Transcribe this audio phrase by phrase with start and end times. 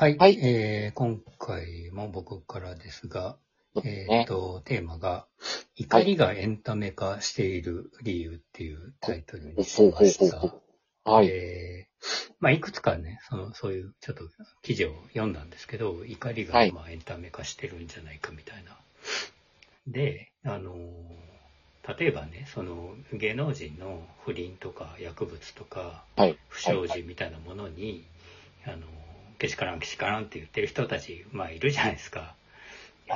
[0.00, 0.16] はい。
[0.16, 3.36] はいえー今回も僕からですが、
[3.84, 4.24] えっ、ね。
[4.26, 5.26] と、テーマが、
[5.76, 10.54] 怒りがエンタメ化している理由っていうタイトルにしました。
[11.04, 11.26] はい。
[11.26, 14.24] えーまあ、いくつかね、その、そういうちょっと
[14.62, 18.78] 記事を読んだんですけど、怒りがはいまあエンタメ化してるんじゃないかみたいな。
[19.86, 20.78] で、あのー
[21.98, 26.38] 例えばね、その芸能人の不倫とか薬物とかはい。
[26.48, 28.06] 不祥事みたいなものに、
[28.64, 29.09] あのー
[29.40, 32.34] けしからんけしからんって言ってる人たち、まあいるじゃないですか。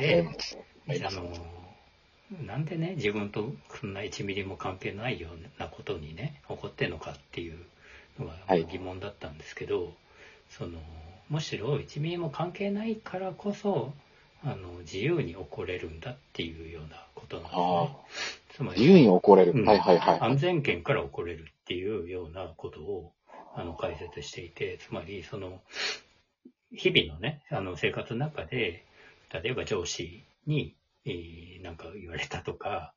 [0.01, 0.27] で、
[1.07, 1.31] あの
[2.47, 7.59] なんでね自分とそんな1ミリも関係ないようなことにね起こってんのかっていう
[8.19, 9.93] のがはい疑問だったんですけど、
[10.51, 10.81] その
[11.29, 13.93] むしろ1ミリも関係ないからこそ
[14.43, 18.55] あの自由に起これるんだっていうようなことなんですあねあ。
[18.57, 19.53] つま自由りに怒れる。
[19.53, 20.21] うんはいはいはい。
[20.21, 23.13] 安全圏から起これるっていうようなことを
[23.57, 25.61] あの解説していてつまりその
[26.75, 28.85] 日々のねあの生活の中で
[29.33, 32.93] 例えば上司に、えーなんか言われたとか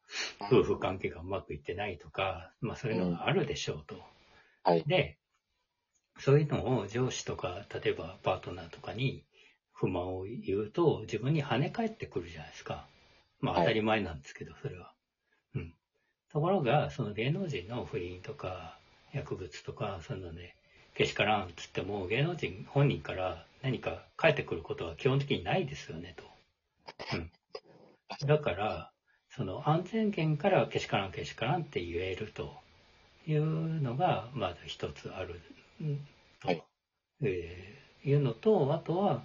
[0.52, 3.96] 夫婦関係がうまくいってないとか、まあ、そういうのがあるでしょうと。
[4.64, 4.84] はい。
[4.86, 5.18] で
[6.20, 9.24] そういうのを上司とか例えばパートナーとかに
[9.72, 12.88] 不満を言うと自分に跳ね返ってくるじゃないですか。
[13.40, 14.92] まあはい当たり前なんですけど、それは。
[15.56, 15.74] うん。
[16.32, 18.78] ところが、その芸能人の不倫とか
[19.14, 20.56] 薬物とか、そういうのね、
[20.98, 26.24] けしからんっつっても、芸能人本人から何か返ってくることは基本的にないですよね、と。
[27.14, 27.32] うん。
[28.28, 28.92] だから、
[29.30, 32.52] その安全圏からけしからんけしからんって言えると
[33.28, 35.40] いうのが、まず一つある、
[35.80, 36.08] うん
[36.42, 36.64] と、はい
[37.22, 37.78] えー
[38.10, 39.22] いうのと、あとは、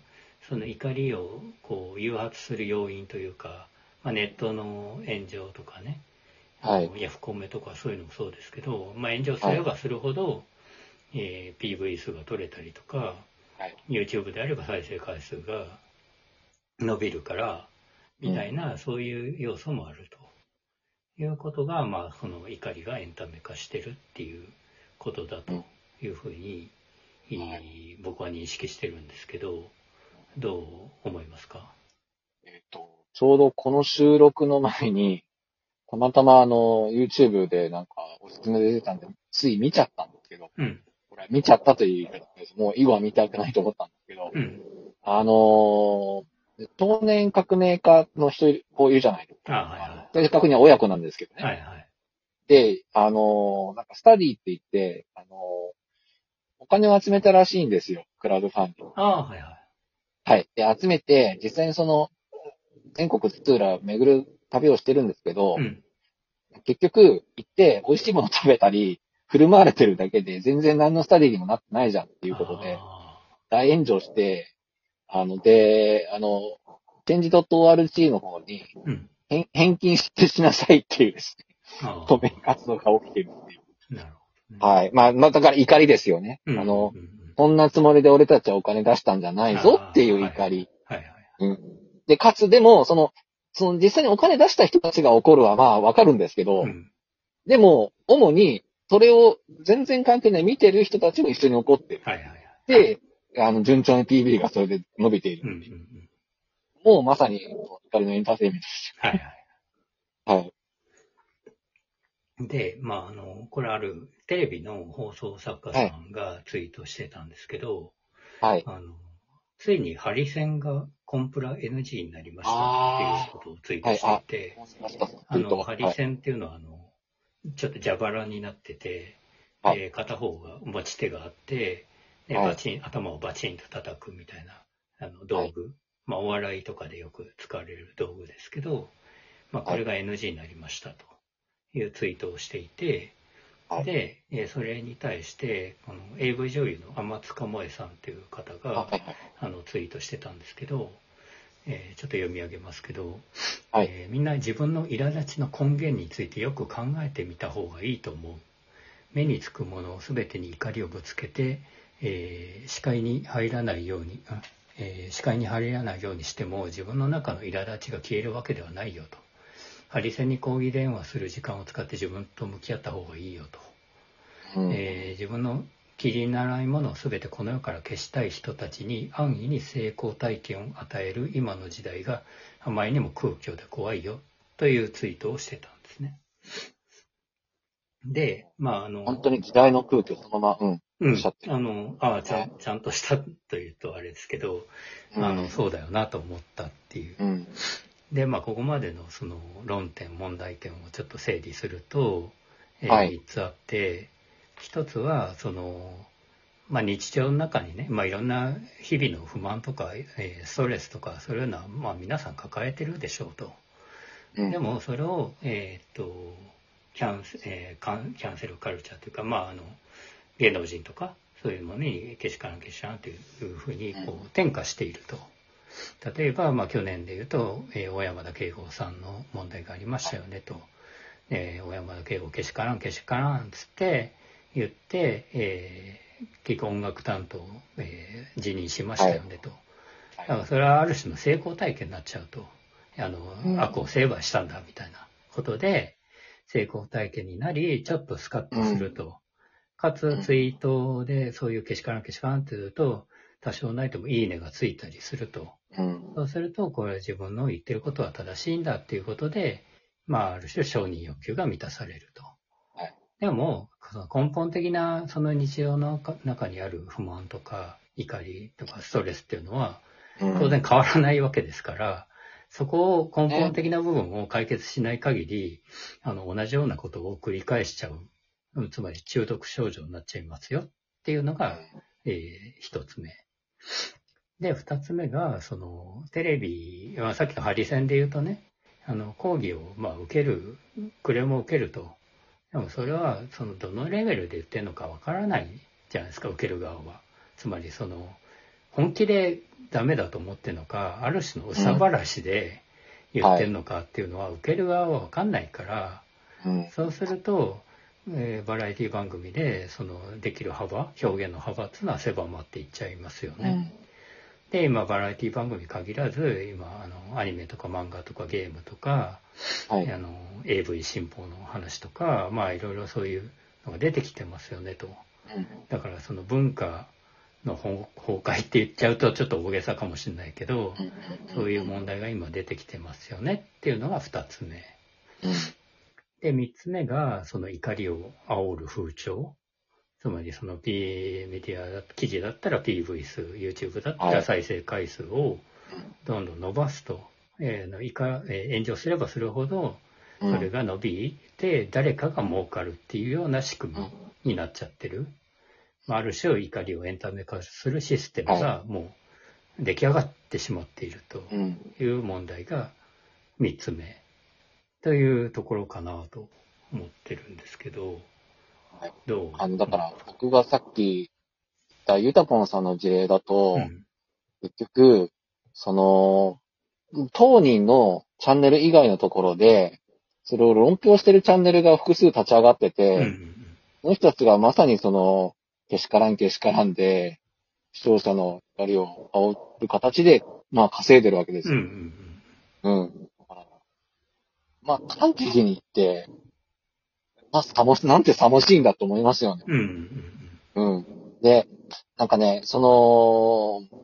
[0.49, 3.69] その怒りをこう誘発する要因というか、
[4.03, 6.01] まあ、ネットの炎上とかね、
[6.61, 10.45] はいヤフコメとかそういうのもそうですけど、まあ、炎上すればするほど、
[11.15, 13.15] えー PV 数が取れたりとか、
[13.59, 13.77] はい。
[13.89, 15.79] YouTube であれば再生回数が
[16.81, 17.69] 伸びるから、
[18.21, 20.19] みたいな、そういう要素もあると。
[21.19, 24.49] いうことが、まあ、その怒りがエンタメ化してるっていう
[24.99, 25.65] ことだと
[26.01, 26.71] いうふうに、
[27.29, 29.71] いい僕は認識してるんですけど、
[30.39, 30.61] ど
[31.05, 31.71] う思いますか？
[32.45, 35.23] えっと、ちょうどこの収録の前に、
[35.89, 40.81] たまたまあの、YouTube でなんかおすすめで出てたんで、つい見ちゃったんですけど、うん。
[41.13, 42.55] これ見ちゃったという言い方です。
[42.57, 44.63] もう以後は見たくないと思ったんですけど、うん。
[45.03, 46.23] あのー、
[46.79, 49.55] 当年革命家の人こういるじゃないですか。
[49.55, 51.37] あはいは正確には親子なんですけどい。
[51.37, 51.45] ね。
[51.45, 51.89] はいはい。
[52.49, 55.83] で、あのーなんかスタディって言って、あのー
[56.63, 58.05] お金を集めたらしいんですよ。
[58.21, 58.95] クラウドファンディング。
[58.97, 59.63] ああ、はいはい。
[60.25, 60.49] はい。
[60.55, 62.09] で、集めて、実際にその、
[62.95, 65.83] 全国津々浦巡る旅をしてるんですけど、うん。
[66.65, 69.02] 結局、行って美味しいもの食べたり、
[69.33, 74.55] 振る舞われてるだけで全然何のスタディにもなってないじゃんっていうことで、あ大炎上して、
[75.09, 76.41] あの、で、あの、
[77.07, 79.09] チェンジ .org の方にーうん。
[79.31, 81.39] 返返金してしなさいっていうです
[81.81, 83.95] ね、止め活動が起きてるっていう。
[83.97, 84.19] なるほ
[84.51, 84.75] どね。
[84.75, 84.91] はい。
[84.93, 86.43] まあ、まあ、だから怒りですよね。
[86.45, 90.69] うんあの、うんうんこんなつもりで俺たちはお金出したんじゃないぞっていう怒り。
[90.85, 91.07] はいはい。
[91.41, 91.59] うん。
[92.07, 93.11] で、かつ、でも、その、
[93.55, 96.91] その実際にお金出した人たちが怒るはまあわかるんですけど、うん。
[97.47, 102.03] でも、主に、それを全然関係ない見てる人たちも一緒に怒ってる。
[102.05, 102.39] はいはいはい。
[102.67, 103.01] で、
[103.39, 105.43] あの、順調に PV がそれで伸びている。
[105.45, 106.95] うんうんうん。
[106.97, 107.41] もうまさに、
[107.87, 109.21] 怒りのエンターテインメントですはいはい。
[110.37, 110.53] よ。
[112.39, 112.49] はい。
[112.49, 117.95] で、まあ、あの、これあるテレビの放送作家さんがツイートしてたんですけど、
[118.43, 118.63] はい。
[118.67, 118.95] あの、
[119.57, 122.55] ついにハリセンがコンプラ NG になりました
[122.97, 124.59] っていうことをツイートしていて、
[125.29, 126.82] あの、ハリセンっていうのは、あの、
[127.57, 129.17] ちょっと蛇腹になってて、
[129.63, 131.87] はいえー片方が持ち手があって、
[132.29, 134.63] ではいバチン、頭をバチンと叩くみたいな、
[135.01, 135.73] あの、道具。
[136.07, 138.91] まあ、お笑いとかでよく使われる道具ですけど、
[139.53, 141.05] まあ、これが NG になりましたと
[141.75, 143.13] いうツイートをしていて、
[143.69, 149.17] はいで、えーそれに対して、この AV 女優の天塚萌さんっていう方が、はいはい。
[149.39, 150.93] あのツイートしてたんですけど、
[151.67, 153.21] えーちょっと読み上げますけど、
[153.71, 158.33] はいえーみんな自分の苛立ちの根源についてよく考えてみた方がいいと思う。
[159.13, 161.61] 目につくもの全てに怒りをぶつけて、
[162.01, 164.43] えー視界に入らないように、あ
[164.79, 169.19] えー視界に入らないようにしても自分の中の苛立ちが消えるわけではないよと。
[169.89, 174.61] ハリセンに抗議電話する時間を使って自分と向き合った方がいいよと。
[174.61, 175.65] うんえー自分の
[176.11, 182.25] 気にならないものを全てこの世から消したい人たちに安易に成功体験を与える今の時代が
[182.61, 184.19] あまりにも空虚で怖いよ
[184.57, 186.19] というツイートをしてたんですね。
[188.05, 190.81] で、まああの、本当に時代の空気をそのまま、うん。
[191.01, 194.67] うんあの、あちゃん、ちゃんとしたというとあれですけど、
[195.15, 197.17] あの、そうだよなと思ったっていう。
[197.19, 197.47] うん。
[198.13, 202.33] で、まあ、ここまでのその論点、問題点をちょっと整理すると、
[202.81, 204.11] えーはい3つあって、
[204.63, 205.95] 1つは、その、
[206.69, 213.53] まあ、日常の中にね、まあ、いろんな日々の不満とか、えーストレスとか、そういうのは、まあ、皆さん抱えてるでしょうと。
[214.37, 216.35] うんで、も、それを、えーっと、
[216.95, 219.63] キャンセ、えーキャンセルカルチャーというか、まあ、あの、
[220.39, 223.19] 芸能人とか、そういうものにけしからんけしからんという
[223.57, 225.19] ふうに、こう、転化していると。
[226.17, 230.61] 例えば、まあ、去年で言うと、えー小山田圭吾さんの問題がありましたよねと。
[231.31, 234.13] えー小山田圭吾けしからんけしからんつって
[234.55, 236.03] 言って、えー
[236.45, 239.51] 結局音楽担当を、えー辞任しましたよねと。
[240.17, 242.47] だからそれはある種の成功体験になっちゃうと。
[242.99, 245.97] あの、うん悪を成敗したんだみたいなことで、
[246.47, 249.19] 成功体験になり、ちょっとスカッとすると。
[249.77, 253.09] かつ、ツイートでそういうけしからんけしからんって言うと、
[253.41, 255.55] 多少ないともいいねがついたりすると。
[255.77, 256.13] うん。
[256.15, 259.65] そうすると、これは自分の言ってることは正しいんだっていうことで、
[260.07, 262.23] まあ、ある種承認欲求が満たされると。
[263.23, 269.81] はいでも、その根本的なその日常の中にある不満とか怒りとかストレスっていうのは
[270.21, 272.09] うん当然変わらないわけですから、
[272.51, 275.63] そこを根本的な部分を解決しない限り、
[276.03, 278.01] あの、同じようなことを繰り返しちゃう。
[278.57, 280.71] うんつまり中毒症状になっちゃいますよっ
[281.05, 281.59] ていうのが、
[282.05, 283.11] えー一つ目。
[284.41, 288.43] で、二つ目が、その、テレビ、まあさっきのハリセンで言うとね、
[288.85, 290.59] あの、講義を、まあ、受ける、
[291.05, 291.95] クレームを受けると。
[292.53, 295.49] でもそれは、その、どのレベルで言ってるのかわからない
[295.91, 297.01] じゃないですか、受ける側は。
[297.37, 298.15] つまり、その、
[298.73, 299.41] 本気で
[299.71, 302.63] ダメだと思ってるのか、ある種のうさばらしで
[303.15, 306.03] 言ってるのかっていうのは、受ける側はわかんないから、
[306.45, 306.71] うん。
[306.71, 307.63] そうすると、
[308.11, 313.73] えーバラエティ番組で、その、できる幅、表現の幅っていうのは狭まっていっちゃいますよね。
[314.53, 319.19] で、今、バラエティ番組に限らず、今、あの、アニメとか漫画とかゲームとか、
[319.69, 319.91] はい。
[319.91, 320.15] あの、
[320.45, 323.31] AV 新法の話とか、まあ、いろいろそういう
[323.65, 324.89] のが出てきてますよね、と。
[325.71, 326.87] だから、その文化
[327.47, 330.75] の崩崩壊って言っちゃうと、ちょっと大げさかもしれないけど、
[331.35, 334.63] そういう問題が今出てきてますよねっていうのが二つ目。
[336.21, 339.35] で、三つ目が、その怒りを煽る風潮。
[340.03, 345.39] つまり、その P メディアだ、記事だったら PV 数、YouTube だったはいら再生回数を
[346.05, 347.01] どんどん伸ばすと。
[347.39, 349.79] えーのいかえー炎上すればするほど、
[350.21, 353.77] それが伸びて、誰かが儲かるっていうような仕組
[354.25, 355.07] みになっちゃってる。
[355.87, 358.93] まあ、ある種怒りをエンタメ化するシステムがも
[359.61, 361.23] う出来上がってしまっていると。
[361.31, 361.75] うん。
[361.79, 362.73] いう問題が
[363.41, 364.03] 3つ目
[364.83, 366.29] というところかなと
[366.73, 368.01] 思ってるんですけど
[368.83, 369.33] はい、どう？
[369.39, 371.09] あの、だから、僕がさっき
[371.69, 373.85] 言ったユタポンさんの事例だと、うん
[374.43, 375.11] 結局、
[375.55, 376.41] その、
[377.13, 379.81] 当人のチャンネル以外のところで、
[380.25, 383.29] それを論評してるチャンネルが複数立ち上がってて、うんうん
[383.83, 385.35] その人たちがまさにその、
[385.69, 387.21] けしからんけしからんで、
[387.73, 392.03] 視聴者の怒りを煽る形で、まあ稼いでるわけですうん
[392.65, 392.71] うよ。
[392.71, 393.09] んうん。
[393.19, 393.47] だから
[394.63, 396.15] まあ、端的に言って、ま
[397.33, 399.45] あ、さもし、 なんてさもしいんだと思いますよね。
[399.47, 399.89] うん。
[400.55, 400.87] うん。
[401.21, 401.49] で、
[401.97, 403.83] なんかね、その、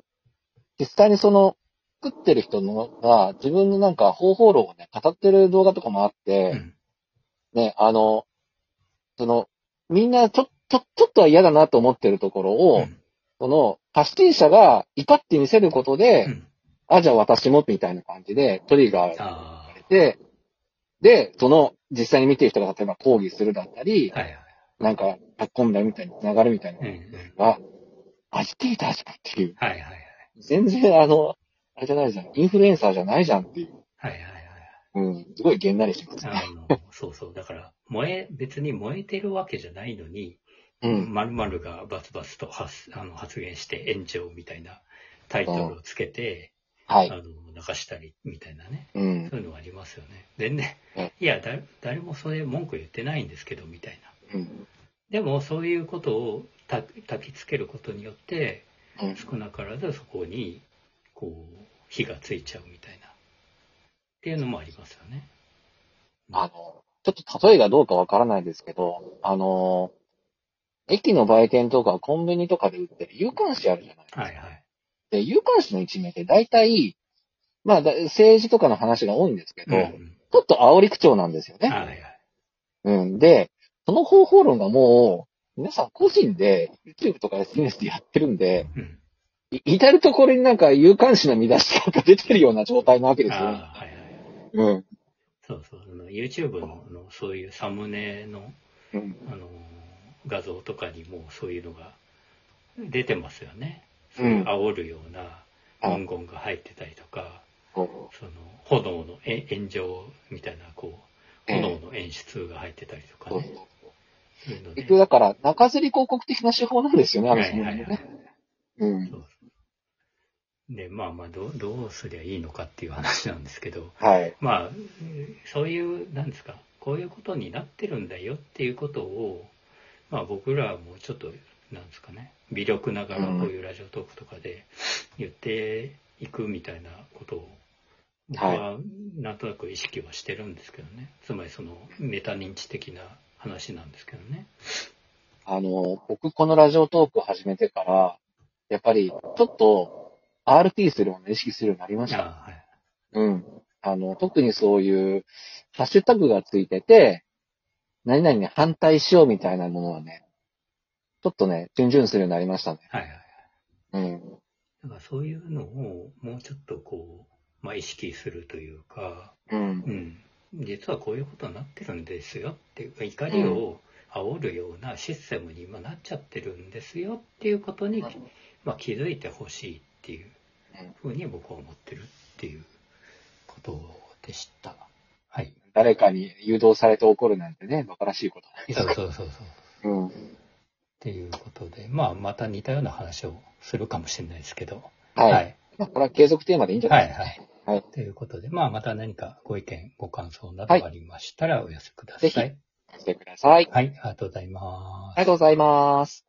[0.79, 1.57] 実際にその、
[2.00, 6.75] 作ってる人のが、自分のなんか方法論をね、語ってる動画とかもあって、うん。
[7.55, 8.25] ね、あの、
[9.17, 9.49] その、
[9.88, 12.99] みんなちょ、ちょ、ちょっとは嫌だなと思ってるところを、うん。
[13.40, 16.47] その、発信者が怒って見せることで、うん。
[16.88, 20.19] あ、じゃあ私も、みたいな感じで、トリガーさあれて、
[21.00, 24.38] で、その、実際に見てる人が例えば抗議するだったり、あはいはい
[24.78, 27.59] なんか、書き込んだみたいに繋がるみたいなうんうんのが、
[28.30, 29.54] アジテーターじゃんっていう。
[29.57, 30.09] はいはいはい
[30.40, 31.37] 全然あの、
[31.75, 32.30] あれじゃないじゃん。
[32.35, 33.71] インフルエンサーじゃないじゃんっていう。
[33.97, 34.38] はいはいはい
[34.95, 35.26] うん。
[35.37, 36.33] すごいげんなりしますね。
[36.33, 40.38] あのそうそうだから燃え別に燃えてるわけじゃないのに
[40.83, 41.12] うん。
[41.12, 44.80] 〇〇がバツバツと発あの発言して炎上みたいな
[45.28, 46.52] タイトルをつけて、
[46.87, 47.11] はい。
[47.11, 49.37] あの流したりみたいなねうんそ。
[49.37, 50.26] ういうのがありますよね。
[50.38, 50.76] 全然え、
[51.21, 53.99] いや、だ誰もそれ文句言ってないんですけど、みたい
[54.33, 54.38] な。
[54.38, 54.67] うん。
[55.11, 58.64] でも、そういうことをた焚きつけることによって、
[59.02, 59.17] うん。
[59.17, 60.61] 少なからずそこに、
[61.14, 63.07] こう、火がついちゃうみたいな。
[63.07, 63.11] っ
[64.23, 65.28] ていうのもありますよね。
[66.33, 69.93] あの、ちょっと例えがどうかわからないですけど、あの、
[70.88, 74.64] 駅の売店とかコンビニとかで売ってる有刊誌あるじゃないはいはい。
[75.11, 76.97] で、有刊誌の一面って大体、
[77.64, 81.68] まあ、だ政治とかの話が多いんですけど、うんうんちょっと煽り口調なんですよね。
[81.68, 82.18] はいはい。
[82.85, 83.18] うん。
[83.18, 83.50] で、
[83.87, 88.99] その方法論がもう、皆さん個人で YouTube とか SNS でやってるんで、うん。
[89.50, 93.58] い至るところになんか有関視の見出しが出てるような状態なわけですああ、よね。
[93.58, 94.75] はいはい。
[94.75, 94.85] うん。
[95.47, 95.80] そうそう。
[96.11, 98.52] YouTube ののそういうサムネの
[98.92, 99.16] うん。
[99.30, 99.49] あの
[100.26, 101.94] 画像とかにもそういうのが
[102.78, 103.82] 出てますよね。
[103.82, 105.42] うんそういう煽るような
[105.80, 107.48] あ文言が入ってたりとか、こ
[108.18, 108.32] その
[108.64, 110.99] 炎のえ炎上みたいなこ
[111.49, 113.42] うええ炎の演出が入ってたりとかね。
[114.44, 118.00] そういうの結局だから、中吊り広告的な手法なんですよね、あのはいはいはいね。
[120.70, 124.37] で、まあまあどう、どうすりゃいいのかっていう話なんですけど、はい。
[124.40, 129.47] まあ、うんそういう、なんですか、こういうことになってるんだよっていうことを、
[130.11, 131.32] まあ僕らもちょっと、
[131.73, 134.64] なんですかね、微力ながらこういうラジオトークとかで
[135.18, 137.67] 言っていくみたいなことを、僕
[138.37, 138.78] は
[139.16, 141.11] なんとなく意識はしてるんですけどね。
[141.25, 143.02] つまりそのメタ認知的な
[143.38, 144.47] 話なんですけどね。
[145.44, 148.18] あの、僕このラジオトークを始めてから、
[148.68, 152.18] やっぱり、ちょっと、RP するものを意識するようになりました。
[152.18, 152.64] はい。
[153.12, 153.44] うん。
[153.80, 155.25] あの、特にそういう、
[155.73, 157.25] ハッシュタグがついてて、
[158.04, 160.26] 何々に反対しようみたいなものはね、
[161.23, 162.80] ちょっとね、チュンチュンするようになりましたね。
[162.90, 164.12] はいはいはい。
[164.12, 164.30] うん。
[164.82, 169.61] だからそういうのをもうちょっとこう、まあ意識するというか、うん。
[169.61, 170.17] うん、
[170.55, 173.81] 実はこういうことになってるんですよっていうか怒りを
[174.12, 178.03] 煽るようなシステムに今なっちゃってるんですよっていうことに、
[178.65, 180.31] まあ、気づいてほしいっていう
[181.03, 182.05] ふうに僕は思ってるっ
[182.38, 182.65] ていう
[183.47, 183.81] こと
[184.27, 184.75] でした。
[185.29, 185.53] はい。
[185.75, 189.29] 誰かに誘導されて起こるなんてね、馬鹿らしいことないですそうかそうそう
[189.83, 189.93] そう。
[189.93, 190.07] うん。
[190.09, 190.11] っ
[191.00, 194.83] ていうことで、まあまた似たような話をするかもしれないですけど。
[195.15, 195.33] はい。
[195.33, 195.57] はい。
[195.77, 197.23] まあ、これは継続テーマでいいんじゃなはいいですか。
[197.25, 197.38] はい。
[197.38, 197.48] はい
[197.92, 202.30] ということで、まあまた何かご意見、ご感想などありましたらお寄せください。
[202.30, 202.56] ぜ
[202.94, 203.52] ひしてください。
[203.52, 205.26] はい、ありがとうございますありが。
[205.26, 206.27] とうございます。